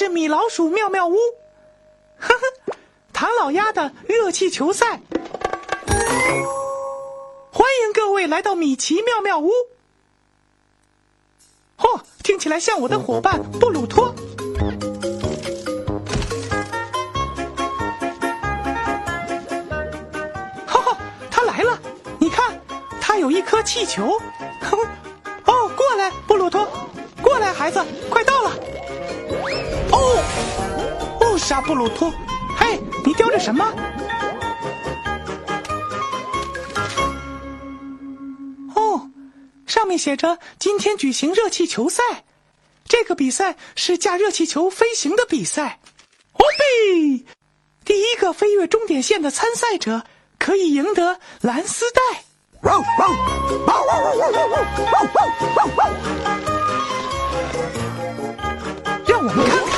[0.00, 1.14] 是米老鼠妙妙屋，
[2.16, 2.74] 呵呵，
[3.12, 4.98] 唐老鸭的热气球赛，
[7.52, 9.50] 欢迎各位来到米奇妙妙屋。
[11.76, 14.06] 嚯、听起来像我的伙伴布鲁托。
[20.66, 20.96] 哈哈，
[21.30, 21.78] 他来了！
[22.18, 22.58] 你看，
[23.02, 24.18] 他有一颗气球。
[25.44, 26.66] 哦，过来，布鲁托，
[27.20, 28.50] 过来，孩子，快到了。
[30.10, 32.12] 哦，哦，沙布鲁托，
[32.58, 33.64] 嘿，你叼着什么？
[38.74, 39.08] 哦，
[39.66, 42.02] 上面写着今天举行热气球赛，
[42.84, 45.78] 这个比赛是驾热气球飞行的比赛。
[46.32, 47.24] 哦嘿，
[47.84, 50.02] 第一个飞越终点线的参赛者
[50.40, 52.00] 可以赢得蓝丝带。
[52.62, 52.76] 让
[59.18, 59.69] 我们看看。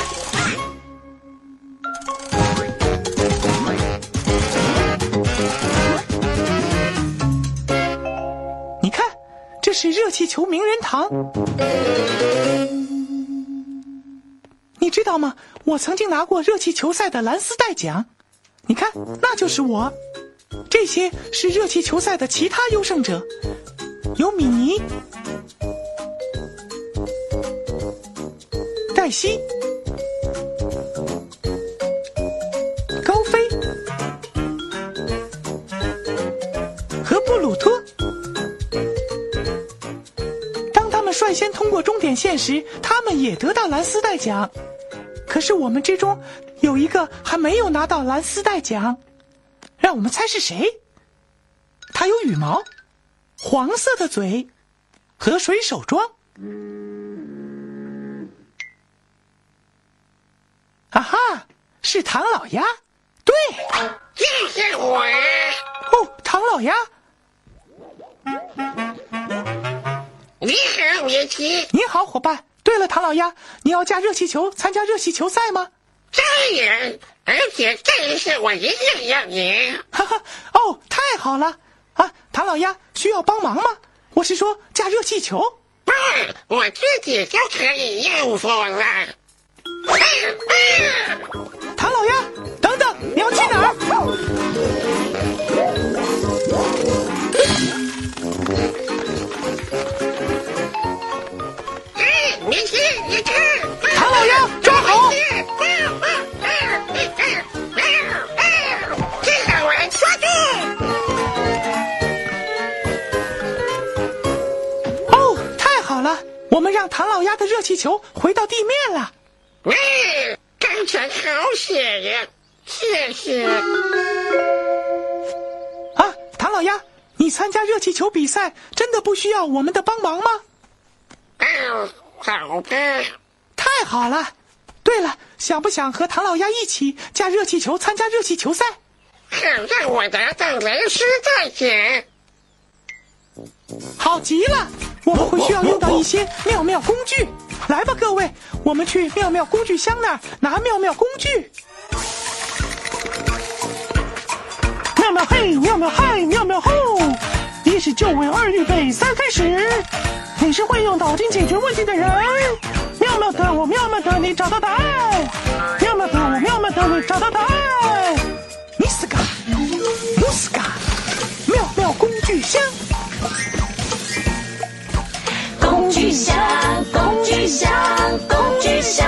[9.83, 11.09] 是热气球名人堂。
[14.79, 15.35] 你知道吗？
[15.65, 18.05] 我曾经拿过热气球赛的蓝丝带奖。
[18.65, 18.89] 你看，
[19.21, 19.91] 那就是我。
[20.69, 23.21] 这些是热气球赛的其他优胜者，
[24.15, 24.81] 有米妮、
[28.95, 29.37] 黛西、
[42.13, 44.49] 通过终点线时，他们也得到蓝丝带奖。
[45.27, 46.21] 可是我们之中
[46.61, 48.97] 有一个还没有拿到蓝丝带奖，
[49.79, 50.79] 让我们猜是谁？
[51.93, 52.63] 他有羽毛，
[53.39, 54.47] 黄色的嘴
[55.17, 56.11] 和水手装。
[60.91, 61.17] 啊哈，
[61.81, 62.63] 是唐老鸭。
[63.25, 63.35] 对，
[64.13, 64.99] 就是我。
[65.01, 66.75] 哦，唐老鸭，
[70.45, 70.53] 你
[70.97, 72.43] 好，米奇，你好，伙伴。
[72.63, 75.69] 对了，唐老鸭，你要驾热气球参加热气球赛吗？
[76.13, 76.25] 当
[76.61, 79.81] 然，而且这一次我一定要赢。
[79.89, 80.21] 哈哈，
[80.53, 81.57] 哦，太好了！
[81.93, 83.63] 啊，唐老鸭需要帮忙吗？
[84.13, 85.59] 我是说驾热气球。
[85.85, 85.93] 不，
[86.53, 88.83] 我自己就可以应付了。
[88.83, 89.07] 啊
[89.87, 89.97] 啊
[91.77, 92.15] 唐老鸭，
[92.61, 93.73] 等等，你要去哪儿？
[103.95, 105.11] 唐老鸭，抓好！
[109.23, 110.25] 这个我抓住。
[115.09, 116.19] 哦，太好了，
[116.49, 119.11] 我们让唐老鸭的热气球回到地面了。
[119.63, 119.73] 嗯，
[120.59, 121.15] 刚才好
[121.55, 122.27] 险呀！
[122.65, 123.45] 谢谢。
[125.95, 126.81] 啊，唐老鸭，
[127.17, 130.41] 你参加热气球比赛真的不需要我们的帮忙吗？
[131.37, 131.89] 嗯，
[132.23, 132.77] 好的。
[133.57, 134.29] 太好了！
[134.81, 138.65] 对了，想不想和唐老鸭一起驾热气球参加热气球赛？
[139.29, 139.39] 好
[139.79, 141.69] 让我拿到蓝丝带奖。
[143.97, 144.67] 好极了！
[145.03, 147.27] 我们会需要用到一些妙妙工具。
[147.67, 148.31] 来，来吧，各位，
[148.63, 151.51] 我们去妙妙工具箱那儿拿妙妙工具。
[154.97, 156.71] 妙妙嘿，妙妙嗨，妙妙吼！
[157.73, 159.67] 一是就位，二预备，三开始。
[160.39, 162.07] 你是会用脑筋解决问题的人。
[162.99, 165.27] 妙妙的我，妙妙的你，找到答案。
[165.81, 168.15] 妙妙的我，妙妙的你，找到答案。
[168.77, 169.17] 尼斯嘎，
[169.47, 170.73] 姆斯卡，
[171.47, 172.61] 妙妙工具箱。
[175.59, 176.37] 工具箱，
[176.93, 177.71] 工具箱，
[178.29, 179.07] 工具箱，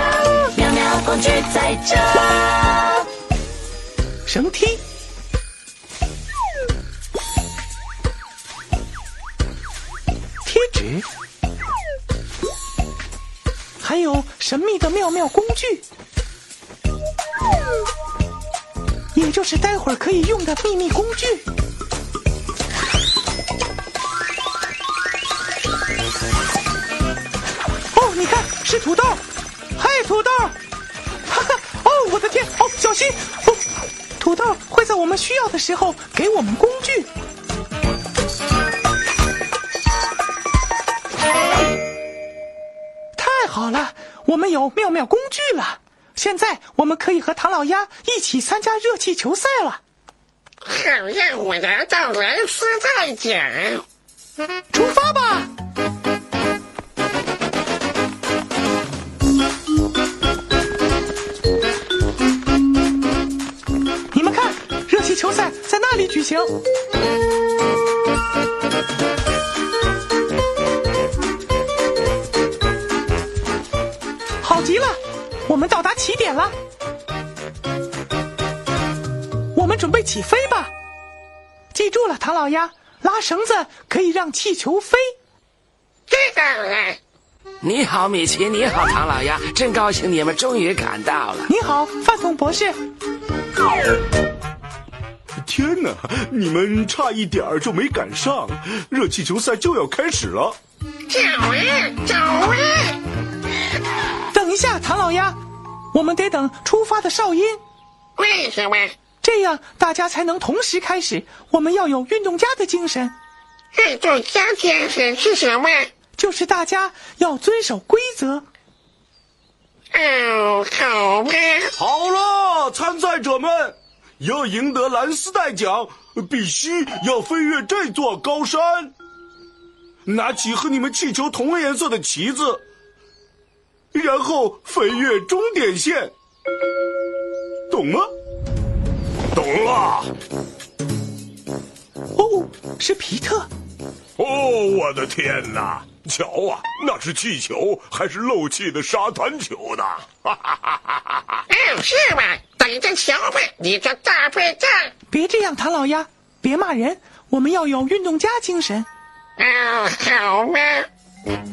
[0.57, 1.95] 妙妙工具在这。
[4.25, 4.65] 绳梯，
[13.95, 15.81] 还有神秘的妙妙工具，
[19.15, 21.25] 也就是待会儿可以用的秘密工具。
[27.95, 29.05] 哦，你看是土豆，
[29.79, 30.29] 嘿，土豆！
[30.39, 31.55] 哈哈，
[31.85, 33.09] 哦，我的天，哦，小心！
[33.45, 33.55] 哦，
[34.19, 37.05] 土豆会在我们需要的时候给我们工具。
[43.55, 43.93] 好了，
[44.25, 45.79] 我们有妙妙工具了。
[46.13, 49.79] 现在我们可以和唐老鸭一起参加热气球赛了。
[50.59, 50.73] 好
[51.13, 53.41] 让我拿到蓝丝带奖！
[54.73, 55.47] 出发吧！
[64.11, 64.53] 你们看，
[64.89, 66.37] 热气球赛在那里举行。
[75.55, 76.51] 我们到达起点了。
[79.55, 80.67] 我们准备起飞吧。
[81.73, 82.69] 记住了，唐老鸭，
[83.01, 84.97] 拉绳子可以让气球飞。
[86.07, 86.95] 知道了。
[87.61, 91.45] 你好，米奇，你好，唐老鸭，真高兴你们终于赶到了。
[91.47, 92.73] 你好，饭桶博士。
[95.45, 95.95] 天哪，
[96.31, 98.45] 你们差一点儿就没赶上，
[98.89, 100.53] 热气球赛就要开始了。
[101.07, 101.55] 走啊，
[102.05, 102.55] 走啊！
[104.33, 105.33] 等一下，唐老鸭，
[105.95, 107.41] 我们得等出发的哨音，
[108.17, 108.75] 为什么？
[109.21, 111.25] 这样大家才能同时开始。
[111.51, 113.09] 我们要有运动家的精神，
[113.77, 115.69] 运动家精神是什么？
[116.17, 118.43] 就是大家要遵守规则。
[119.93, 121.31] 哦，好吧。
[121.77, 123.73] 好了，参赛者们，
[124.17, 125.87] 要赢得蓝丝带奖，
[126.29, 128.93] 必须要飞越这座高山，
[130.03, 132.59] 拿起和你们气球同颜色的旗子，
[134.03, 136.11] 然后飞越终点线，
[137.71, 137.99] 懂吗？
[139.33, 140.05] 懂了。
[142.17, 142.45] 哦，
[142.79, 143.37] 是皮特。
[144.17, 144.25] 哦，
[144.77, 145.83] 我的天哪！
[146.07, 149.83] 瞧啊，那是气球还是漏气的沙滩球呢？
[150.21, 151.45] 哈哈哈哈哈哈！
[151.49, 152.21] 哦，是吗？
[152.57, 154.93] 等着瞧吧，你这大笨蛋！
[155.09, 156.05] 别这样，唐老鸭，
[156.41, 156.99] 别骂人。
[157.29, 158.85] 我们要有运动家精神。
[159.37, 160.59] 哦，好吗？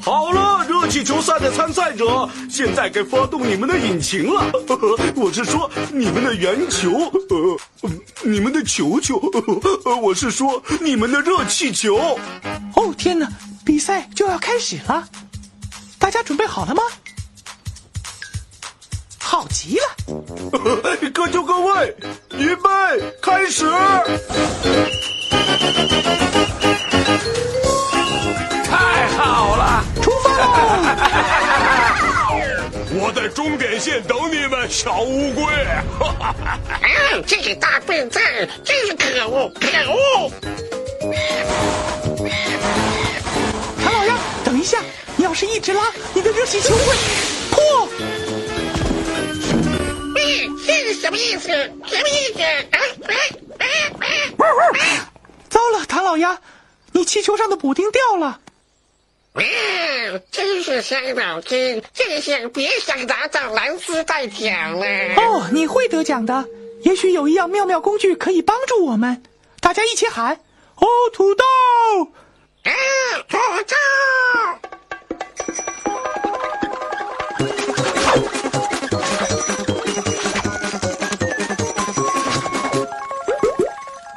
[0.02, 4.50] 好了，热气球赛的参赛者，现在该发动你们的引擎了。
[4.69, 6.90] 呵 呵我是说你们的圆球，
[7.30, 7.90] 呃，呃
[8.22, 9.19] 你们的球球，
[9.84, 12.19] 呃，我是说你们的热气球。
[12.74, 13.28] 哦，天哪！
[13.64, 15.08] 比赛就要开始了，
[15.98, 16.82] 大家准备好了吗？
[19.18, 20.50] 好极了！
[21.14, 21.97] 各就各位，
[22.37, 23.64] 预备，开始！
[29.23, 29.85] 太好了！
[30.02, 30.43] 出发喽！
[32.99, 35.45] 我在终点线等你们，小乌龟！
[35.97, 36.88] 哈哈哈哈啊，
[37.25, 38.21] 这个大笨蛋，
[38.64, 40.29] 真是可恶，可恶！
[43.85, 44.81] 唐老鸭，等一下，
[45.14, 46.97] 你要是一直拉，你的热气球会
[47.52, 47.88] 破。
[50.17, 51.47] 嗯，这是什么意思？
[51.47, 52.43] 什么意思？
[52.43, 53.14] 啊啊
[53.61, 53.64] 啊
[54.00, 54.05] 啊
[54.81, 55.07] 啊！
[55.49, 56.37] 糟了，唐老鸭，
[56.91, 58.41] 你气球上的补丁掉了。
[59.34, 59.42] 哇，
[60.30, 61.82] 真是伤脑筋！
[61.94, 64.86] 这下别想拿到蓝丝带奖了。
[65.16, 66.44] 哦，你会得奖的。
[66.82, 69.22] 也许有一样妙妙工具可以帮助我们。
[69.60, 70.38] 大家一起喊：
[70.76, 71.44] 哦，土豆！
[72.64, 72.70] 啊，
[73.28, 73.76] 土豆！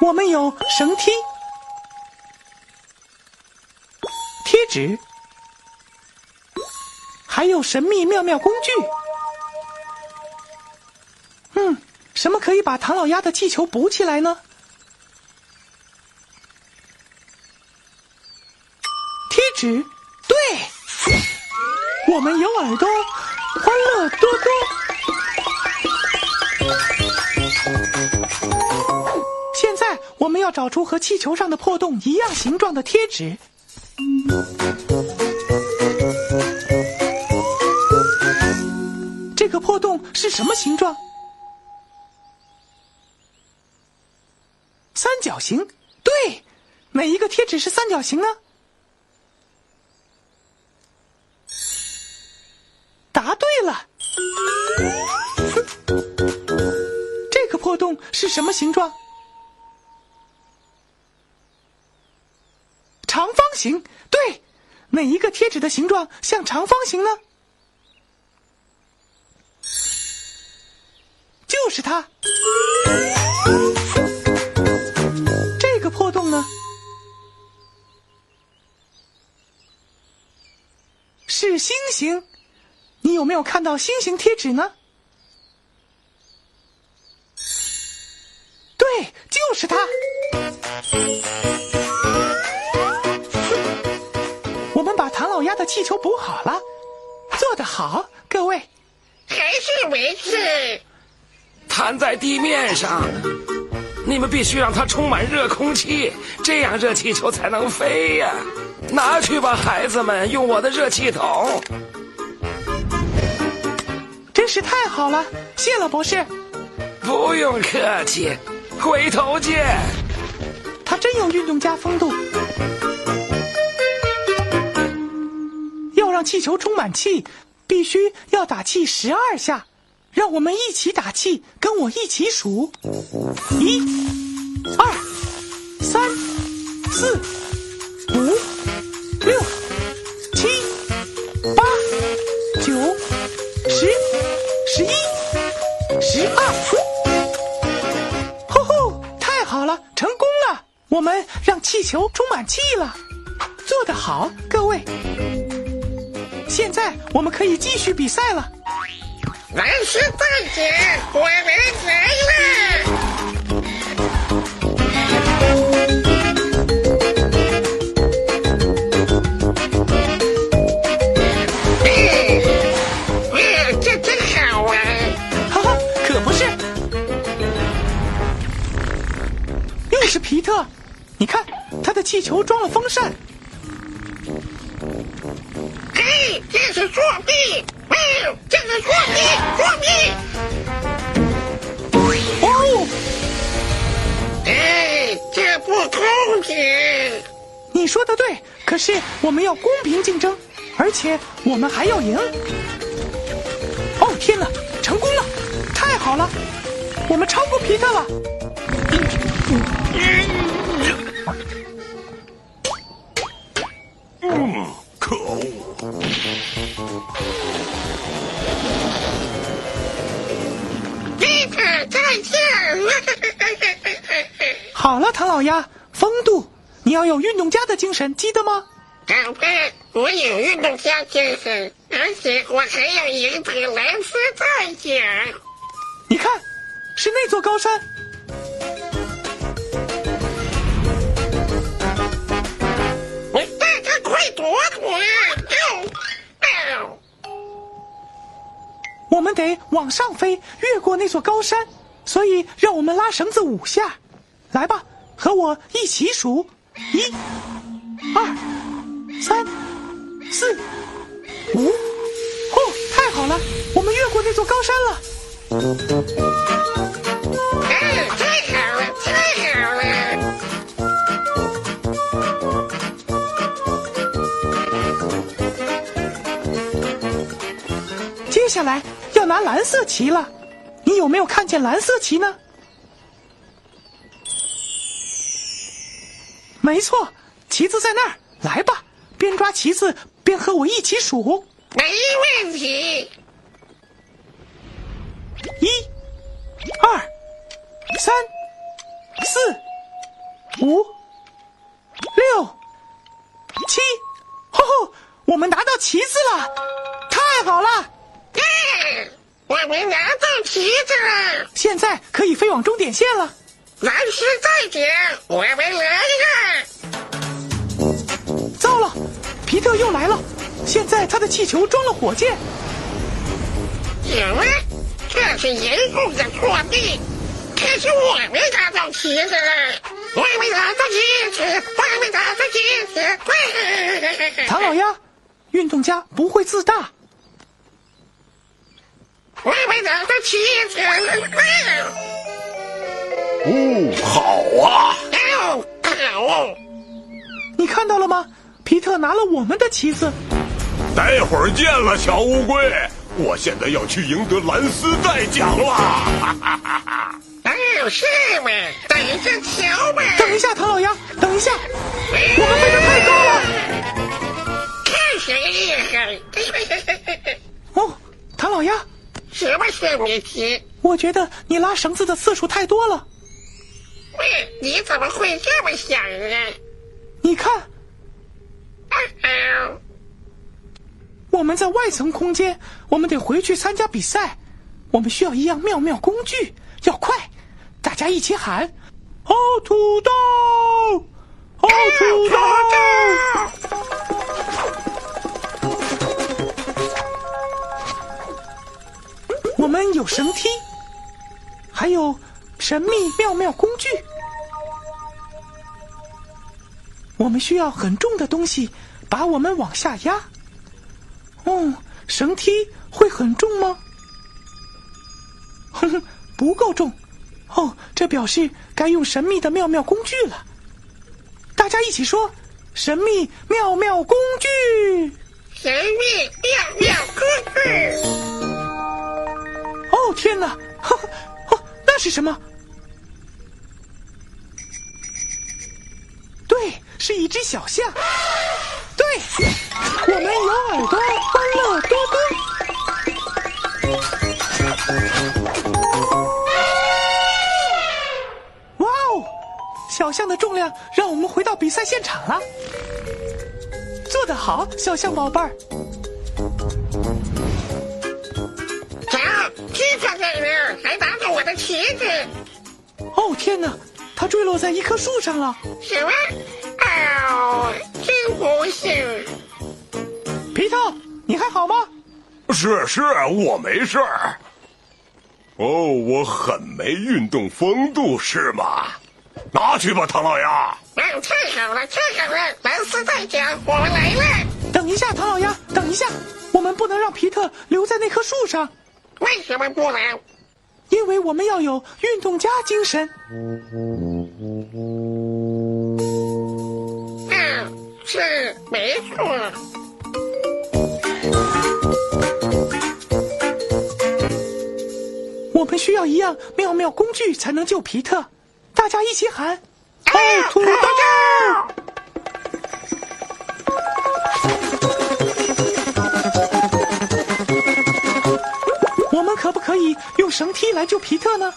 [0.06, 1.10] 我们有绳梯、
[4.76, 4.98] 纸，
[7.26, 8.70] 还有神秘妙妙工具。
[11.54, 11.78] 嗯，
[12.12, 14.38] 什么可以把唐老鸭的气球补起来呢？
[19.30, 19.82] 贴纸，
[20.28, 20.36] 对，
[22.14, 22.86] 我们有耳朵，
[23.54, 24.52] 欢乐多多。
[29.54, 33.38] 现在我们要找出和气球上的破洞一样形状的贴纸。
[39.36, 40.96] 这个破洞是什么形状？
[44.94, 45.66] 三角形。
[46.02, 46.44] 对，
[46.90, 48.26] 哪一个贴纸是三角形呢？
[53.12, 53.86] 答对了。
[57.30, 58.92] 这个破洞是什么形状？
[63.06, 63.82] 长方形。
[64.10, 64.42] 对，
[64.90, 67.10] 哪一个贴纸的形状像长方形呢？
[71.46, 72.08] 就是它。
[75.58, 76.44] 这个破洞呢？
[81.26, 82.22] 是星星。
[83.00, 84.72] 你有没有看到星星贴纸呢？
[88.76, 89.76] 对，就是它。
[95.66, 96.58] 气球补好了，
[97.38, 98.60] 做得好，各位。
[99.28, 100.80] 还是没事。
[101.68, 103.02] 弹在地面上，
[104.06, 106.12] 你们必须让它充满热空气，
[106.44, 108.32] 这样热气球才能飞呀！
[108.90, 111.60] 拿去吧，孩子们，用我的热气筒。
[114.32, 115.24] 真是太好了，
[115.56, 116.24] 谢了，博士。
[117.00, 118.30] 不用客气，
[118.78, 119.66] 回头见。
[120.84, 122.12] 他真有运动家风度。
[126.16, 127.26] 让气球充满气，
[127.66, 129.66] 必须要打气十二下。
[130.12, 132.72] 让我们一起打气，跟我一起数：
[133.60, 133.82] 一、
[134.78, 134.94] 二、
[135.82, 136.08] 三、
[136.90, 137.20] 四、
[138.14, 138.34] 五、
[139.26, 139.38] 六、
[140.32, 140.48] 七、
[141.54, 141.62] 八、
[142.62, 142.72] 九、
[143.68, 143.86] 十、
[144.74, 146.42] 十一、十二。
[148.48, 150.64] 吼吼，太好了，成功了！
[150.88, 152.96] 我们让气球充满气了，
[153.66, 154.82] 做得好，各位。
[156.48, 158.50] 现在我们可以继续比赛了。
[159.54, 160.24] 蓝丝大
[160.54, 160.72] 姐，
[161.12, 161.30] 我们
[161.86, 162.32] 来了！
[173.32, 174.76] 嗯，这真好玩。
[175.50, 175.76] 哈哈，
[176.06, 176.44] 可不是。
[179.90, 180.66] 又是皮特，
[181.18, 181.44] 你看
[181.82, 183.12] 他的气球装了风扇。
[187.16, 187.32] 是作弊！
[187.88, 187.94] 嗯，
[188.48, 189.18] 这是作弊，
[189.56, 189.86] 作弊！
[192.42, 192.46] 哦，
[194.44, 196.54] 哎，这不公平！
[197.72, 200.36] 你说的对，可是我们要公平竞争，
[200.76, 202.18] 而且我们还要赢。
[204.00, 204.46] 哦天哪，
[204.82, 205.24] 成功了！
[205.74, 206.28] 太好了，
[207.08, 208.06] 我们超过皮特了。
[214.22, 214.66] 嗯，
[215.76, 215.82] 皮
[221.50, 222.40] 特，再见！
[224.72, 226.50] 好了，唐老鸭，风度，
[226.82, 228.64] 你要有运动家的精神，记得吗？
[229.06, 229.46] 好吧，
[229.92, 234.94] 我有运动家精神，而且我还要赢得蓝丝带奖。
[236.08, 236.32] 你看，
[236.96, 237.78] 是那座高山。
[243.34, 244.46] 你大家快躲
[244.80, 244.98] 躲！
[249.10, 251.66] 我们得往上飞，越过那座高山，
[252.04, 253.94] 所以让我们拉绳子五下。
[254.52, 254.82] 来吧，
[255.16, 256.46] 和我一起数：
[256.92, 257.12] 一、
[258.14, 258.24] 二、
[259.20, 259.44] 三、
[260.30, 260.58] 四、
[261.54, 261.68] 五。
[261.68, 262.58] 哦，
[262.94, 263.38] 太好了，
[263.74, 265.00] 我们越过那座高山了。
[267.68, 269.12] 哎，太好了，太
[269.52, 269.82] 好了！
[278.30, 278.95] 接下来要
[279.26, 280.30] 拿蓝色旗了，
[280.84, 282.38] 你有没有看见蓝色旗呢？
[286.60, 287.08] 没错，
[287.48, 288.14] 旗子在那儿。
[288.42, 288.84] 来吧，
[289.18, 291.84] 边抓旗子边和我一起数：没
[292.44, 293.10] 问题。
[295.60, 295.68] 一、
[296.80, 296.98] 二、
[297.98, 298.14] 三、
[299.24, 299.38] 四、
[300.64, 300.76] 五、
[302.16, 302.44] 六、
[303.68, 303.80] 七。
[304.50, 304.92] 吼吼，
[305.24, 306.54] 我们拿到旗子了，
[307.10, 307.68] 太好了！
[309.66, 309.68] 耶！
[309.68, 313.34] 我们拿到旗子了，现在可以飞往终点线了。
[313.80, 314.82] 蓝丝带奖，
[315.26, 316.64] 我们来了！
[318.58, 318.92] 糟了，
[319.44, 320.18] 皮特又来了，
[320.64, 322.36] 现在他的气球装了火箭，
[324.04, 324.44] 什么？
[325.08, 327.00] 这是严重的作弊！
[327.56, 329.34] 可是我没拿到旗子，
[330.14, 332.58] 我没拿到旗子，我没拿到旗
[332.94, 333.00] 子。
[334.46, 334.96] 唐老鸭，
[335.50, 336.90] 运动家不会自大。
[339.42, 340.36] 我没拿到旗
[340.68, 340.80] 子。
[343.44, 343.50] 哦，
[344.04, 344.20] 好
[344.66, 344.96] 啊！
[345.38, 345.64] 哦，
[346.12, 346.48] 好。
[347.56, 348.26] 你看到了吗？
[348.64, 350.12] 皮特拿了我们的旗子。
[350.96, 352.72] 待会儿见了，小乌龟。
[353.18, 355.66] 我现在要去赢得蓝丝带奖了。
[355.66, 357.14] 哈哈哈哈
[357.44, 358.04] 哦，是
[358.40, 358.50] 吗？
[358.88, 360.02] 等一下瞧吧。
[360.18, 360.90] 等一下，唐老鸭，
[361.20, 361.52] 等一下，
[362.10, 363.30] 我们飞得太高了。
[364.84, 366.18] 看谁厉害！
[367.74, 367.94] 哦，
[368.36, 368.74] 唐老鸭，
[369.36, 370.62] 什么是谜题？
[370.80, 373.06] 我觉得你拉绳子的次数太多了。
[374.18, 376.36] 喂，你怎么会这么想呢？
[377.20, 377.54] 你看，
[378.88, 378.96] 啊
[379.68, 379.78] 哦，
[381.30, 384.38] 我们在外层空间，我们得回去参加比赛。
[384.90, 387.14] 我们需要一样妙妙工具，要快！
[387.82, 388.72] 大家一起喊
[389.26, 390.10] ：“哦，土豆！
[391.60, 392.38] 哦，土豆！”
[399.96, 400.48] 有绳梯，
[401.72, 402.16] 还有
[402.58, 403.88] 神秘妙妙工具。
[407.16, 408.70] 我们需要很重的东西
[409.08, 410.22] 把我们往下压。
[411.44, 411.72] 哦，
[412.06, 412.50] 绳梯
[412.90, 413.78] 会很重吗？
[415.72, 416.02] 哼哼，
[416.36, 416.92] 不够重。
[417.48, 420.44] 哦，这表示该用神秘的妙妙工具了。
[421.56, 422.30] 大家一起说：
[422.74, 425.16] 神秘妙妙工具！
[425.54, 427.22] 神秘妙妙工
[427.64, 428.35] 具！
[430.16, 430.48] 天哪！
[430.80, 431.08] 呵呵，
[431.50, 432.36] 哦，那是什么？
[436.48, 437.92] 对，是一只小象。
[438.96, 439.06] 对，
[440.08, 442.16] 我们有耳朵，欢乐多多。
[448.78, 449.24] 哇哦！
[449.90, 452.40] 小象的重量让我们回到比赛现场了。
[454.10, 455.54] 做得好，小象宝贝儿。
[461.56, 462.04] 拿着我的旗子。
[462.98, 463.72] 哦天哪！
[464.14, 465.56] 它坠落在一棵树上了。
[465.82, 466.10] 什么？
[467.28, 468.92] 哦，真不幸。
[470.54, 470.76] 皮特，
[471.26, 471.86] 你还好吗？
[472.50, 474.38] 是是，我没事儿。
[475.56, 478.86] 哦，我很没运动风度是吗？
[479.52, 480.70] 拿去吧，唐老鸭。
[480.96, 482.38] 哦，太好了，太好了！
[482.62, 484.22] 蓝丝带奖，我们来了。
[484.72, 486.06] 等一下，唐老鸭，等一下，
[486.52, 488.66] 我们不能让皮特留在那棵树上，
[489.20, 490.20] 为什么不能？
[490.90, 493.08] 因为我们要有运动家精神。
[493.30, 494.28] 嗯，
[498.04, 499.24] 是没错。
[505.52, 508.24] 我们需要一样妙妙工具才能救皮特，
[508.74, 509.60] 大家一起喊：哦，
[510.50, 510.70] 土豆！
[519.46, 521.54] 可不可以用绳梯来救皮特呢？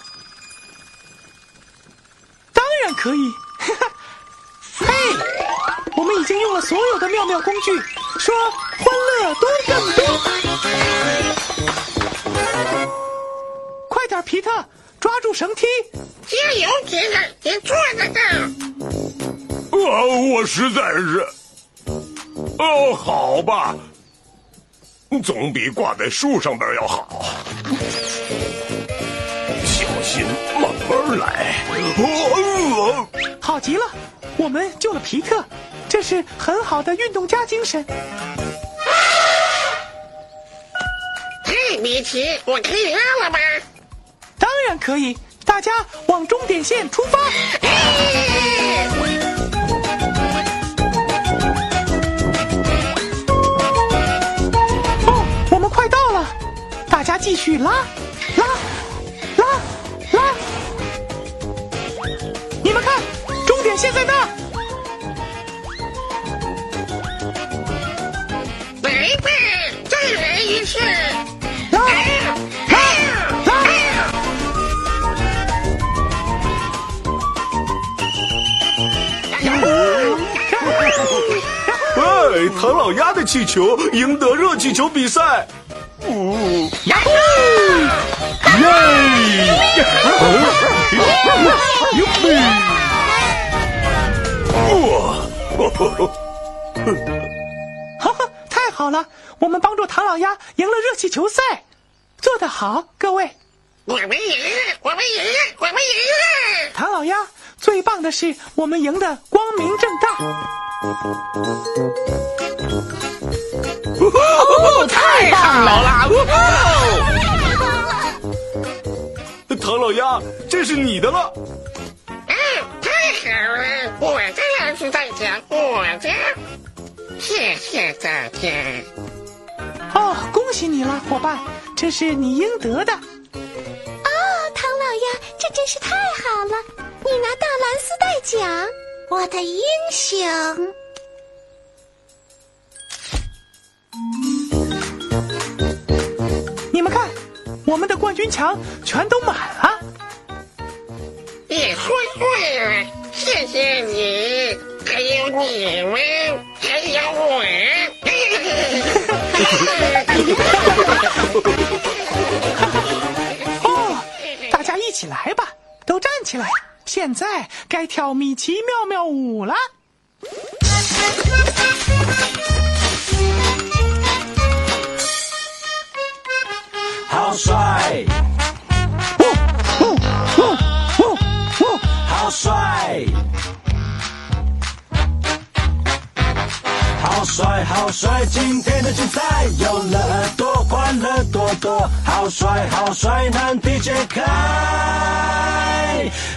[2.54, 3.32] 当然可以！
[3.58, 3.88] 哈哈，
[4.86, 4.94] 嘿，
[5.98, 7.72] 我们已经用了所有的妙妙工具，
[8.20, 8.36] 说
[8.78, 8.86] 欢
[9.24, 10.06] 乐多更多。
[13.90, 14.52] 快点，皮特，
[15.00, 15.66] 抓住绳梯！
[16.28, 18.22] 加油，皮特，你做得到！
[19.90, 21.26] 啊，我实在是……
[22.60, 23.76] 哦，好吧，
[25.24, 27.26] 总比挂在树上边要好。
[29.66, 30.24] 小心，
[30.56, 31.56] 慢慢来。
[31.98, 33.08] 哦，
[33.42, 33.84] 好极了，
[34.38, 35.44] 我们救了皮特，
[35.88, 37.84] 这是很好的运动家精神。
[41.44, 43.40] 嘿，米奇，我可以拉了吗？
[44.38, 45.72] 当然可以，大家
[46.08, 47.20] 往终点线出发。
[47.20, 49.29] 哦，
[57.22, 57.72] 继续拉，
[58.38, 58.46] 拉，
[59.38, 59.46] 拉，
[60.14, 60.22] 拉。
[62.64, 62.94] 你们看，
[63.46, 64.28] 终点线在那儿。
[68.82, 69.30] 来吧，
[69.90, 70.80] 再来一次！
[71.72, 71.86] 拉，拉，
[73.46, 73.52] 拉。
[81.96, 85.46] 哎，唐老鸭的气球赢得热气球比赛。
[86.02, 86.59] 哦，
[98.00, 99.06] 哈哈，太好好了，
[99.40, 101.42] 我们帮助唐老鸭赢了热气球赛，
[102.22, 103.30] 做得好，各位！
[103.86, 104.18] 我们赢了，
[104.82, 106.72] 我们赢了，我们赢了！
[106.74, 107.18] 唐老鸭
[107.58, 110.10] 最棒的是，我们赢得光明正大。
[114.00, 116.10] 哦，太棒了！
[119.62, 121.32] 唐老鸭，这是你的了。
[123.12, 123.98] 好了！
[124.00, 126.10] 我的蓝丝带奖，我的！
[127.20, 128.50] 谢谢大家。
[129.94, 131.40] 哦，恭喜你了，伙伴，
[131.76, 132.94] 这是你应得的。
[132.94, 133.00] 哦，
[134.56, 136.58] 唐老鸭，这真是太好了！
[137.04, 138.68] 你拿到蓝丝带奖，
[139.10, 140.74] 我的英雄。
[146.72, 147.10] 你们看，
[147.66, 149.80] 我们的冠军墙全都满了。
[151.48, 152.86] 你说对了，
[153.20, 155.94] 谢谢你，还有你们，
[156.62, 157.44] 还有我。
[163.64, 163.68] 哦，
[164.50, 165.50] 大家一起来吧，
[165.86, 166.48] 都站起来！
[166.86, 169.54] 现在该跳米奇妙妙舞了。
[177.08, 178.06] 好帅！
[182.30, 183.06] 好帅！
[187.02, 188.24] 好帅好帅！
[188.28, 191.90] 今天的精彩有了耳朵，欢乐多多。
[192.06, 194.22] 好帅好帅，难题解开。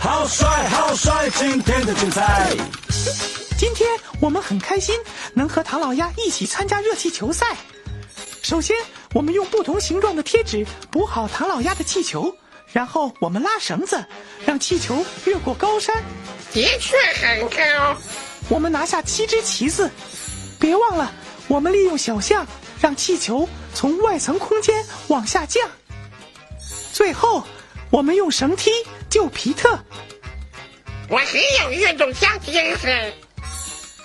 [0.00, 1.28] 好帅好帅！
[1.28, 2.50] 今天的精彩。
[3.58, 3.86] 今天
[4.18, 4.98] 我们很开心，
[5.34, 7.54] 能和唐老鸭一起参加热气球赛。
[8.40, 8.74] 首先，
[9.12, 12.34] 我们用不同形状的贴纸补好唐老鸭的气球，
[12.72, 14.04] 然后我们拉绳子，
[14.46, 15.94] 让气球越过高山。
[16.52, 17.96] 的确很高。
[18.48, 19.90] 我们拿下七只旗子，
[20.58, 21.12] 别忘了，
[21.48, 22.46] 我们利用小象
[22.80, 25.68] 让气球从外层空间往下降。
[26.92, 27.44] 最后，
[27.90, 28.70] 我们用绳梯
[29.08, 29.78] 救皮特。
[31.08, 33.12] 我很有运动家精神。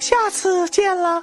[0.00, 1.22] 下次见了。